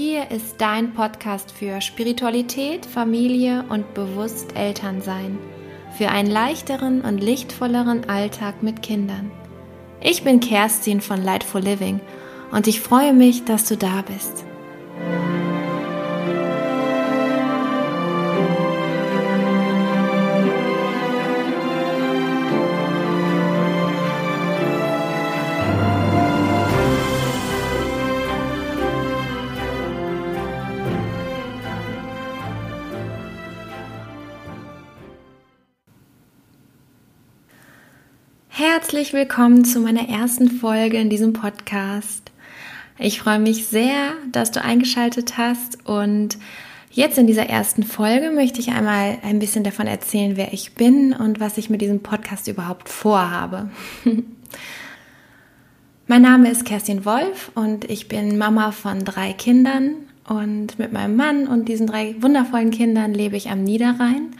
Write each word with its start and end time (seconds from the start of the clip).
Hier 0.00 0.30
ist 0.30 0.60
dein 0.60 0.94
Podcast 0.94 1.50
für 1.50 1.80
Spiritualität, 1.80 2.86
Familie 2.86 3.64
und 3.68 3.94
bewusst 3.94 4.54
Elternsein. 4.54 5.40
Für 5.90 6.10
einen 6.10 6.30
leichteren 6.30 7.00
und 7.00 7.18
lichtvolleren 7.18 8.08
Alltag 8.08 8.62
mit 8.62 8.80
Kindern. 8.80 9.32
Ich 10.00 10.22
bin 10.22 10.38
Kerstin 10.38 11.00
von 11.00 11.20
Lightful 11.24 11.62
Living 11.62 11.98
und 12.52 12.68
ich 12.68 12.80
freue 12.80 13.12
mich, 13.12 13.44
dass 13.44 13.66
du 13.66 13.76
da 13.76 14.02
bist. 14.02 14.44
Herzlich 38.88 39.12
willkommen 39.12 39.66
zu 39.66 39.80
meiner 39.80 40.08
ersten 40.08 40.50
Folge 40.50 40.96
in 40.96 41.10
diesem 41.10 41.34
Podcast. 41.34 42.32
Ich 42.98 43.20
freue 43.20 43.38
mich 43.38 43.66
sehr, 43.66 44.14
dass 44.32 44.50
du 44.50 44.64
eingeschaltet 44.64 45.36
hast 45.36 45.86
und 45.86 46.38
jetzt 46.90 47.18
in 47.18 47.26
dieser 47.26 47.50
ersten 47.50 47.82
Folge 47.82 48.30
möchte 48.30 48.60
ich 48.60 48.70
einmal 48.70 49.18
ein 49.22 49.40
bisschen 49.40 49.62
davon 49.62 49.86
erzählen, 49.86 50.38
wer 50.38 50.54
ich 50.54 50.72
bin 50.72 51.12
und 51.12 51.38
was 51.38 51.58
ich 51.58 51.68
mit 51.68 51.82
diesem 51.82 52.02
Podcast 52.02 52.48
überhaupt 52.48 52.88
vorhabe. 52.88 53.68
mein 56.06 56.22
Name 56.22 56.50
ist 56.50 56.64
Kerstin 56.64 57.04
Wolf 57.04 57.52
und 57.54 57.84
ich 57.90 58.08
bin 58.08 58.38
Mama 58.38 58.72
von 58.72 59.04
drei 59.04 59.34
Kindern 59.34 59.96
und 60.26 60.78
mit 60.78 60.94
meinem 60.94 61.14
Mann 61.14 61.46
und 61.46 61.68
diesen 61.68 61.88
drei 61.88 62.16
wundervollen 62.22 62.70
Kindern 62.70 63.12
lebe 63.12 63.36
ich 63.36 63.50
am 63.50 63.64
Niederrhein 63.64 64.30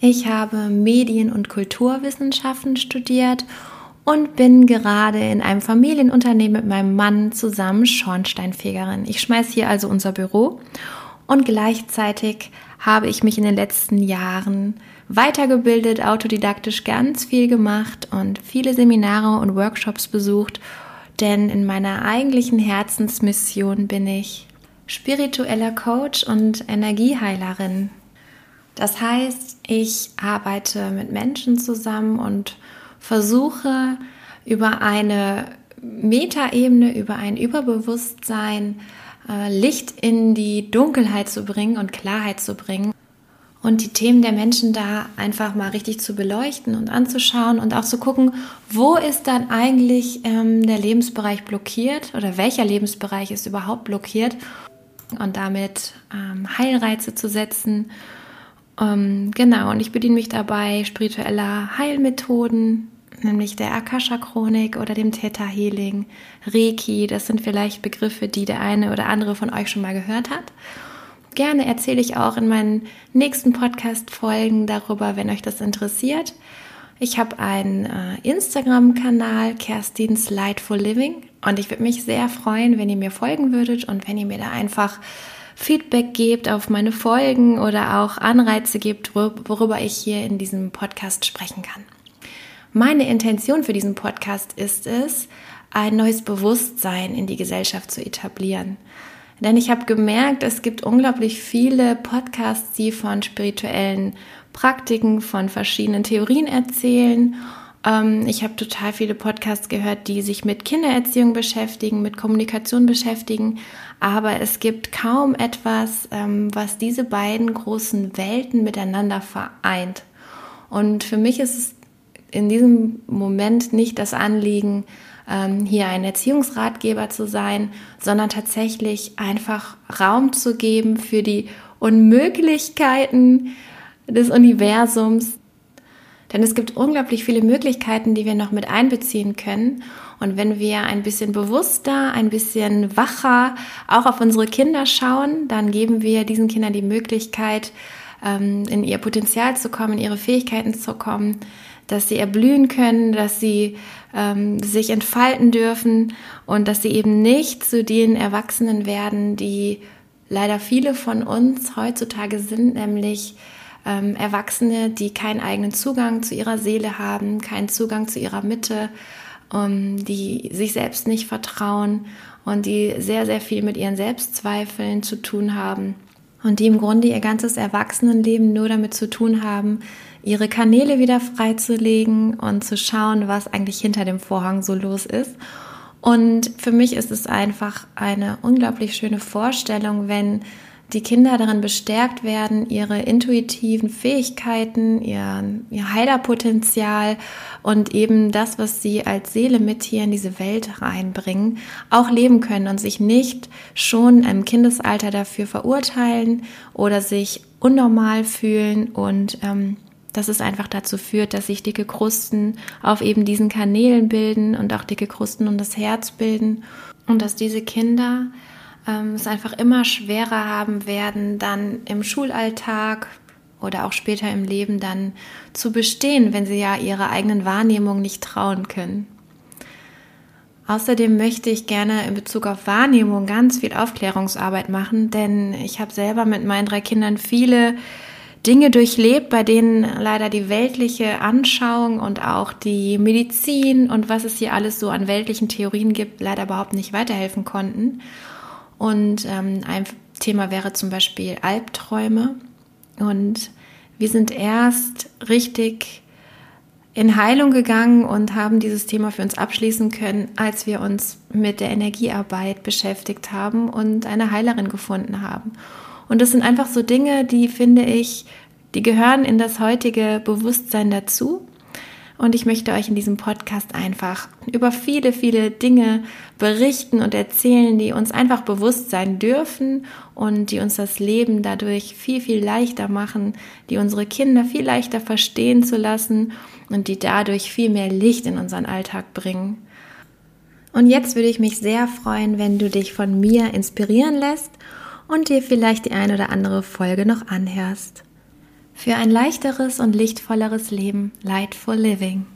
ich 0.00 0.26
habe 0.26 0.68
Medien- 0.68 1.32
und 1.32 1.48
Kulturwissenschaften 1.48 2.76
studiert 2.76 3.44
und 4.04 4.36
bin 4.36 4.66
gerade 4.66 5.18
in 5.18 5.40
einem 5.40 5.60
Familienunternehmen 5.60 6.60
mit 6.60 6.66
meinem 6.66 6.94
Mann 6.94 7.32
zusammen 7.32 7.86
Schornsteinfegerin. 7.86 9.04
Ich 9.06 9.20
schmeiße 9.20 9.52
hier 9.52 9.68
also 9.68 9.88
unser 9.88 10.12
Büro 10.12 10.60
und 11.26 11.44
gleichzeitig 11.44 12.50
habe 12.78 13.08
ich 13.08 13.22
mich 13.22 13.38
in 13.38 13.44
den 13.44 13.56
letzten 13.56 13.98
Jahren 13.98 14.74
weitergebildet, 15.08 16.04
autodidaktisch 16.04 16.84
ganz 16.84 17.24
viel 17.24 17.48
gemacht 17.48 18.08
und 18.10 18.40
viele 18.42 18.74
Seminare 18.74 19.40
und 19.40 19.54
Workshops 19.54 20.08
besucht, 20.08 20.60
denn 21.20 21.48
in 21.48 21.64
meiner 21.64 22.04
eigentlichen 22.04 22.58
Herzensmission 22.58 23.86
bin 23.86 24.06
ich 24.06 24.46
spiritueller 24.86 25.72
Coach 25.72 26.24
und 26.24 26.68
Energieheilerin. 26.68 27.90
Das 28.74 29.00
heißt, 29.00 29.58
ich 29.66 30.10
arbeite 30.20 30.90
mit 30.90 31.12
Menschen 31.12 31.58
zusammen 31.58 32.18
und 32.18 32.56
versuche 32.98 33.96
über 34.44 34.82
eine 34.82 35.46
Metaebene, 35.80 36.96
über 36.96 37.16
ein 37.16 37.36
Überbewusstsein 37.36 38.80
äh, 39.28 39.56
Licht 39.56 39.92
in 40.00 40.34
die 40.34 40.70
Dunkelheit 40.70 41.28
zu 41.28 41.44
bringen 41.44 41.78
und 41.78 41.92
Klarheit 41.92 42.40
zu 42.40 42.54
bringen 42.54 42.92
und 43.62 43.80
die 43.80 43.88
Themen 43.88 44.20
der 44.20 44.32
Menschen 44.32 44.72
da 44.72 45.06
einfach 45.16 45.54
mal 45.54 45.70
richtig 45.70 46.00
zu 46.00 46.14
beleuchten 46.14 46.74
und 46.74 46.90
anzuschauen 46.90 47.58
und 47.58 47.74
auch 47.74 47.84
zu 47.84 47.98
gucken, 47.98 48.34
wo 48.68 48.96
ist 48.96 49.26
dann 49.26 49.50
eigentlich 49.50 50.20
ähm, 50.24 50.66
der 50.66 50.78
Lebensbereich 50.78 51.44
blockiert 51.44 52.12
oder 52.14 52.36
welcher 52.36 52.64
Lebensbereich 52.64 53.30
ist 53.30 53.46
überhaupt 53.46 53.84
blockiert 53.84 54.36
und 55.18 55.36
damit 55.36 55.92
ähm, 56.12 56.58
Heilreize 56.58 57.14
zu 57.14 57.28
setzen 57.28 57.90
ähm, 58.80 59.30
genau, 59.32 59.70
und 59.70 59.80
ich 59.80 59.92
bediene 59.92 60.14
mich 60.14 60.28
dabei 60.28 60.84
spiritueller 60.84 61.78
Heilmethoden, 61.78 62.88
nämlich 63.22 63.56
der 63.56 63.72
Akasha-Chronik 63.72 64.76
oder 64.76 64.94
dem 64.94 65.12
Theta 65.12 65.44
Healing, 65.44 66.06
Reiki. 66.46 67.06
Das 67.06 67.26
sind 67.26 67.40
vielleicht 67.40 67.82
Begriffe, 67.82 68.28
die 68.28 68.44
der 68.44 68.60
eine 68.60 68.92
oder 68.92 69.06
andere 69.06 69.34
von 69.34 69.52
euch 69.52 69.70
schon 69.70 69.82
mal 69.82 69.94
gehört 69.94 70.30
hat. 70.30 70.52
Gerne 71.34 71.66
erzähle 71.66 72.00
ich 72.00 72.16
auch 72.16 72.36
in 72.36 72.48
meinen 72.48 72.82
nächsten 73.12 73.52
Podcast-Folgen 73.52 74.66
darüber, 74.66 75.16
wenn 75.16 75.30
euch 75.30 75.42
das 75.42 75.60
interessiert. 75.60 76.34
Ich 77.00 77.18
habe 77.18 77.40
einen 77.40 77.86
äh, 77.86 78.18
Instagram-Kanal, 78.22 79.54
Kerstins 79.54 80.30
Lightful 80.30 80.78
Living. 80.78 81.24
Und 81.44 81.58
ich 81.58 81.70
würde 81.70 81.82
mich 81.82 82.04
sehr 82.04 82.28
freuen, 82.28 82.78
wenn 82.78 82.88
ihr 82.88 82.96
mir 82.96 83.10
folgen 83.10 83.52
würdet 83.52 83.84
und 83.84 84.06
wenn 84.06 84.16
ihr 84.16 84.26
mir 84.26 84.38
da 84.38 84.50
einfach 84.50 85.00
Feedback 85.54 86.14
gebt 86.14 86.48
auf 86.48 86.68
meine 86.68 86.92
Folgen 86.92 87.58
oder 87.58 88.00
auch 88.00 88.18
Anreize 88.18 88.78
gebt, 88.78 89.14
worüber 89.14 89.80
ich 89.80 89.96
hier 89.96 90.24
in 90.24 90.38
diesem 90.38 90.70
Podcast 90.70 91.24
sprechen 91.24 91.62
kann. 91.62 91.84
Meine 92.72 93.08
Intention 93.08 93.62
für 93.62 93.72
diesen 93.72 93.94
Podcast 93.94 94.54
ist 94.54 94.86
es, 94.86 95.28
ein 95.70 95.96
neues 95.96 96.22
Bewusstsein 96.22 97.14
in 97.14 97.26
die 97.26 97.36
Gesellschaft 97.36 97.90
zu 97.90 98.04
etablieren. 98.04 98.76
Denn 99.40 99.56
ich 99.56 99.70
habe 99.70 99.84
gemerkt, 99.84 100.42
es 100.42 100.62
gibt 100.62 100.82
unglaublich 100.82 101.40
viele 101.40 101.96
Podcasts, 101.96 102.72
die 102.72 102.92
von 102.92 103.22
spirituellen 103.22 104.14
Praktiken, 104.52 105.20
von 105.20 105.48
verschiedenen 105.48 106.04
Theorien 106.04 106.46
erzählen 106.46 107.34
ich 107.86 108.42
habe 108.42 108.56
total 108.56 108.94
viele 108.94 109.14
Podcasts 109.14 109.68
gehört, 109.68 110.08
die 110.08 110.22
sich 110.22 110.46
mit 110.46 110.64
Kindererziehung 110.64 111.34
beschäftigen, 111.34 112.00
mit 112.00 112.16
Kommunikation 112.16 112.86
beschäftigen, 112.86 113.58
aber 114.00 114.40
es 114.40 114.58
gibt 114.58 114.90
kaum 114.90 115.34
etwas, 115.34 116.08
ähm, 116.10 116.48
was 116.54 116.78
diese 116.78 117.04
beiden 117.04 117.52
großen 117.52 118.16
Welten 118.16 118.64
miteinander 118.64 119.20
vereint. 119.20 120.02
Und 120.70 121.04
für 121.04 121.18
mich 121.18 121.40
ist 121.40 121.58
es 121.58 121.74
in 122.30 122.48
diesem 122.48 123.02
Moment 123.06 123.74
nicht 123.74 123.98
das 123.98 124.14
Anliegen, 124.14 124.84
ähm, 125.28 125.66
hier 125.66 125.86
ein 125.86 126.04
Erziehungsratgeber 126.04 127.10
zu 127.10 127.26
sein, 127.26 127.70
sondern 128.00 128.30
tatsächlich 128.30 129.18
einfach 129.18 129.76
Raum 130.00 130.32
zu 130.32 130.56
geben 130.56 130.96
für 130.96 131.22
die 131.22 131.48
Unmöglichkeiten 131.80 133.54
des 134.08 134.30
Universums, 134.30 135.38
denn 136.34 136.42
es 136.42 136.56
gibt 136.56 136.76
unglaublich 136.76 137.24
viele 137.24 137.42
Möglichkeiten, 137.42 138.16
die 138.16 138.24
wir 138.24 138.34
noch 138.34 138.50
mit 138.50 138.68
einbeziehen 138.68 139.36
können. 139.36 139.84
Und 140.18 140.36
wenn 140.36 140.58
wir 140.58 140.80
ein 140.82 141.04
bisschen 141.04 141.30
bewusster, 141.30 142.12
ein 142.12 142.28
bisschen 142.28 142.96
wacher 142.96 143.54
auch 143.86 144.04
auf 144.04 144.20
unsere 144.20 144.46
Kinder 144.46 144.84
schauen, 144.84 145.46
dann 145.46 145.70
geben 145.70 146.02
wir 146.02 146.24
diesen 146.24 146.48
Kindern 146.48 146.72
die 146.72 146.82
Möglichkeit, 146.82 147.70
ähm, 148.24 148.64
in 148.68 148.82
ihr 148.82 148.98
Potenzial 148.98 149.56
zu 149.56 149.68
kommen, 149.68 149.92
in 149.92 150.00
ihre 150.00 150.16
Fähigkeiten 150.16 150.74
zu 150.74 150.94
kommen, 150.94 151.38
dass 151.86 152.08
sie 152.08 152.18
erblühen 152.18 152.66
können, 152.66 153.12
dass 153.12 153.38
sie 153.38 153.76
ähm, 154.12 154.60
sich 154.60 154.90
entfalten 154.90 155.52
dürfen 155.52 156.14
und 156.46 156.66
dass 156.66 156.82
sie 156.82 156.90
eben 156.90 157.22
nicht 157.22 157.62
zu 157.62 157.84
den 157.84 158.16
Erwachsenen 158.16 158.86
werden, 158.86 159.36
die 159.36 159.82
leider 160.28 160.58
viele 160.58 160.94
von 160.94 161.22
uns 161.22 161.76
heutzutage 161.76 162.40
sind, 162.40 162.74
nämlich 162.74 163.36
ähm, 163.84 164.16
Erwachsene, 164.16 164.90
die 164.90 165.12
keinen 165.12 165.40
eigenen 165.40 165.72
Zugang 165.72 166.22
zu 166.22 166.34
ihrer 166.34 166.58
Seele 166.58 166.98
haben, 166.98 167.40
keinen 167.40 167.68
Zugang 167.68 168.08
zu 168.08 168.18
ihrer 168.18 168.42
Mitte, 168.42 168.88
ähm, 169.52 170.04
die 170.04 170.50
sich 170.52 170.72
selbst 170.72 171.06
nicht 171.06 171.28
vertrauen 171.28 172.06
und 172.44 172.66
die 172.66 172.94
sehr, 172.98 173.26
sehr 173.26 173.40
viel 173.40 173.62
mit 173.62 173.76
ihren 173.76 173.96
Selbstzweifeln 173.96 175.02
zu 175.02 175.20
tun 175.22 175.54
haben 175.54 175.94
und 176.42 176.60
die 176.60 176.66
im 176.66 176.78
Grunde 176.78 177.08
ihr 177.08 177.20
ganzes 177.20 177.56
Erwachsenenleben 177.56 178.52
nur 178.52 178.68
damit 178.68 178.94
zu 178.94 179.08
tun 179.08 179.42
haben, 179.42 179.80
ihre 180.22 180.48
Kanäle 180.48 180.98
wieder 180.98 181.20
freizulegen 181.20 182.34
und 182.34 182.64
zu 182.64 182.76
schauen, 182.76 183.28
was 183.28 183.52
eigentlich 183.52 183.80
hinter 183.80 184.04
dem 184.04 184.20
Vorhang 184.20 184.62
so 184.62 184.74
los 184.74 185.06
ist. 185.06 185.34
Und 186.00 186.50
für 186.58 186.72
mich 186.72 186.94
ist 186.96 187.10
es 187.10 187.26
einfach 187.26 187.86
eine 187.94 188.38
unglaublich 188.42 188.94
schöne 188.94 189.20
Vorstellung, 189.20 190.06
wenn 190.06 190.42
die 190.92 191.02
Kinder 191.02 191.38
darin 191.38 191.60
bestärkt 191.60 192.22
werden, 192.22 192.68
ihre 192.68 193.00
intuitiven 193.00 193.88
Fähigkeiten, 193.88 195.02
ihr, 195.02 195.44
ihr 195.70 195.92
Heilerpotenzial 195.92 197.16
und 197.62 197.94
eben 197.94 198.30
das, 198.30 198.58
was 198.58 198.82
sie 198.82 199.06
als 199.06 199.32
Seele 199.32 199.58
mit 199.58 199.82
hier 199.82 200.04
in 200.04 200.10
diese 200.10 200.38
Welt 200.38 200.82
reinbringen, 200.82 201.58
auch 201.90 202.10
leben 202.10 202.40
können 202.40 202.68
und 202.68 202.78
sich 202.78 203.00
nicht 203.00 203.48
schon 203.74 204.22
im 204.22 204.44
Kindesalter 204.44 205.10
dafür 205.10 205.46
verurteilen 205.46 206.42
oder 206.74 207.00
sich 207.00 207.42
unnormal 207.60 208.22
fühlen. 208.24 208.90
Und 208.90 209.38
ähm, 209.42 209.78
dass 210.12 210.28
es 210.28 210.40
einfach 210.40 210.68
dazu 210.68 210.96
führt, 210.96 211.34
dass 211.34 211.48
sich 211.48 211.62
dicke 211.62 211.84
Krusten 211.84 212.58
auf 212.82 213.00
eben 213.00 213.24
diesen 213.24 213.48
Kanälen 213.48 214.08
bilden 214.08 214.54
und 214.54 214.72
auch 214.72 214.84
dicke 214.84 215.06
Krusten 215.06 215.48
um 215.48 215.58
das 215.58 215.76
Herz 215.76 216.12
bilden. 216.12 216.62
Und 217.06 217.20
dass 217.20 217.34
diese 217.34 217.60
Kinder 217.62 218.28
ähm, 218.86 219.14
es 219.14 219.26
einfach 219.26 219.52
immer 219.54 219.84
schwerer 219.84 220.48
haben 220.48 220.86
werden, 220.86 221.38
dann 221.38 221.82
im 221.86 222.02
Schulalltag 222.02 223.06
oder 223.60 223.86
auch 223.86 223.92
später 223.92 224.30
im 224.30 224.44
Leben 224.44 224.80
dann 224.80 225.12
zu 225.52 225.72
bestehen, 225.72 226.32
wenn 226.32 226.46
sie 226.46 226.58
ja 226.58 226.76
ihrer 226.76 227.10
eigenen 227.10 227.44
Wahrnehmung 227.44 228.00
nicht 228.00 228.22
trauen 228.22 228.68
können. 228.68 229.06
Außerdem 230.66 231.16
möchte 231.16 231.50
ich 231.50 231.66
gerne 231.66 232.06
in 232.06 232.14
Bezug 232.14 232.46
auf 232.46 232.66
Wahrnehmung 232.66 233.26
ganz 233.26 233.58
viel 233.58 233.74
Aufklärungsarbeit 233.74 234.70
machen, 234.70 235.10
denn 235.10 235.52
ich 235.52 235.78
habe 235.78 235.92
selber 235.92 236.24
mit 236.24 236.44
meinen 236.44 236.66
drei 236.66 236.80
Kindern 236.80 237.18
viele 237.18 237.74
Dinge 238.46 238.70
durchlebt, 238.70 239.28
bei 239.30 239.42
denen 239.42 239.82
leider 239.82 240.28
die 240.30 240.48
weltliche 240.48 241.20
Anschauung 241.20 242.00
und 242.00 242.26
auch 242.26 242.52
die 242.52 242.98
Medizin 242.98 243.90
und 243.90 244.08
was 244.08 244.24
es 244.24 244.38
hier 244.38 244.52
alles 244.52 244.80
so 244.80 244.90
an 244.90 245.06
weltlichen 245.06 245.48
Theorien 245.48 245.92
gibt, 245.92 246.20
leider 246.20 246.44
überhaupt 246.44 246.72
nicht 246.72 246.92
weiterhelfen 246.92 247.44
konnten. 247.44 248.00
Und 248.78 249.26
ähm, 249.26 249.60
ein 249.66 249.84
Thema 250.18 250.50
wäre 250.50 250.72
zum 250.72 250.90
Beispiel 250.90 251.36
Albträume. 251.42 252.34
Und 252.98 253.50
wir 253.98 254.08
sind 254.08 254.30
erst 254.30 255.10
richtig 255.28 256.02
in 256.94 257.16
Heilung 257.16 257.50
gegangen 257.50 258.04
und 258.04 258.34
haben 258.34 258.60
dieses 258.60 258.86
Thema 258.86 259.10
für 259.10 259.22
uns 259.22 259.36
abschließen 259.36 259.90
können, 259.90 260.28
als 260.36 260.66
wir 260.66 260.80
uns 260.80 261.18
mit 261.32 261.58
der 261.60 261.70
Energiearbeit 261.70 262.62
beschäftigt 262.62 263.32
haben 263.32 263.68
und 263.68 264.06
eine 264.06 264.30
Heilerin 264.30 264.68
gefunden 264.68 265.20
haben. 265.20 265.52
Und 266.08 266.22
das 266.22 266.30
sind 266.30 266.42
einfach 266.42 266.66
so 266.66 266.82
Dinge, 266.82 267.24
die 267.24 267.48
finde 267.48 267.82
ich, 267.82 268.26
die 268.74 268.82
gehören 268.82 269.24
in 269.24 269.38
das 269.38 269.58
heutige 269.58 270.20
Bewusstsein 270.24 270.90
dazu. 270.90 271.46
Und 272.16 272.36
ich 272.36 272.46
möchte 272.46 272.72
euch 272.72 272.88
in 272.88 272.94
diesem 272.94 273.16
Podcast 273.16 273.74
einfach 273.74 274.28
über 274.50 274.70
viele, 274.70 275.12
viele 275.12 275.50
Dinge 275.50 276.04
berichten 276.38 277.00
und 277.00 277.12
erzählen, 277.12 277.76
die 277.76 277.92
uns 277.92 278.12
einfach 278.12 278.42
bewusst 278.42 278.90
sein 278.90 279.18
dürfen 279.18 279.86
und 280.14 280.52
die 280.52 280.60
uns 280.60 280.76
das 280.76 281.00
Leben 281.00 281.42
dadurch 281.42 281.96
viel, 281.96 282.20
viel 282.20 282.42
leichter 282.42 282.86
machen, 282.86 283.34
die 283.68 283.78
unsere 283.78 284.06
Kinder 284.06 284.44
viel 284.44 284.64
leichter 284.64 285.00
verstehen 285.00 285.64
zu 285.64 285.76
lassen 285.76 286.32
und 286.70 286.86
die 286.86 286.98
dadurch 286.98 287.50
viel 287.50 287.68
mehr 287.68 287.88
Licht 287.88 288.26
in 288.26 288.38
unseren 288.38 288.66
Alltag 288.66 289.12
bringen. 289.12 289.58
Und 290.72 290.86
jetzt 290.86 291.16
würde 291.16 291.28
ich 291.28 291.40
mich 291.40 291.58
sehr 291.58 291.88
freuen, 291.88 292.38
wenn 292.38 292.58
du 292.58 292.70
dich 292.70 292.92
von 292.92 293.18
mir 293.18 293.54
inspirieren 293.54 294.14
lässt 294.14 294.50
und 295.08 295.28
dir 295.28 295.42
vielleicht 295.42 295.86
die 295.86 295.92
ein 295.92 296.12
oder 296.12 296.30
andere 296.30 296.62
Folge 296.62 297.06
noch 297.06 297.26
anhörst. 297.26 298.04
Für 298.74 298.96
ein 298.96 299.10
leichteres 299.10 299.80
und 299.80 299.94
lichtvolleres 299.94 300.70
Leben, 300.70 301.12
Lightful 301.22 301.76
Living. 301.76 302.26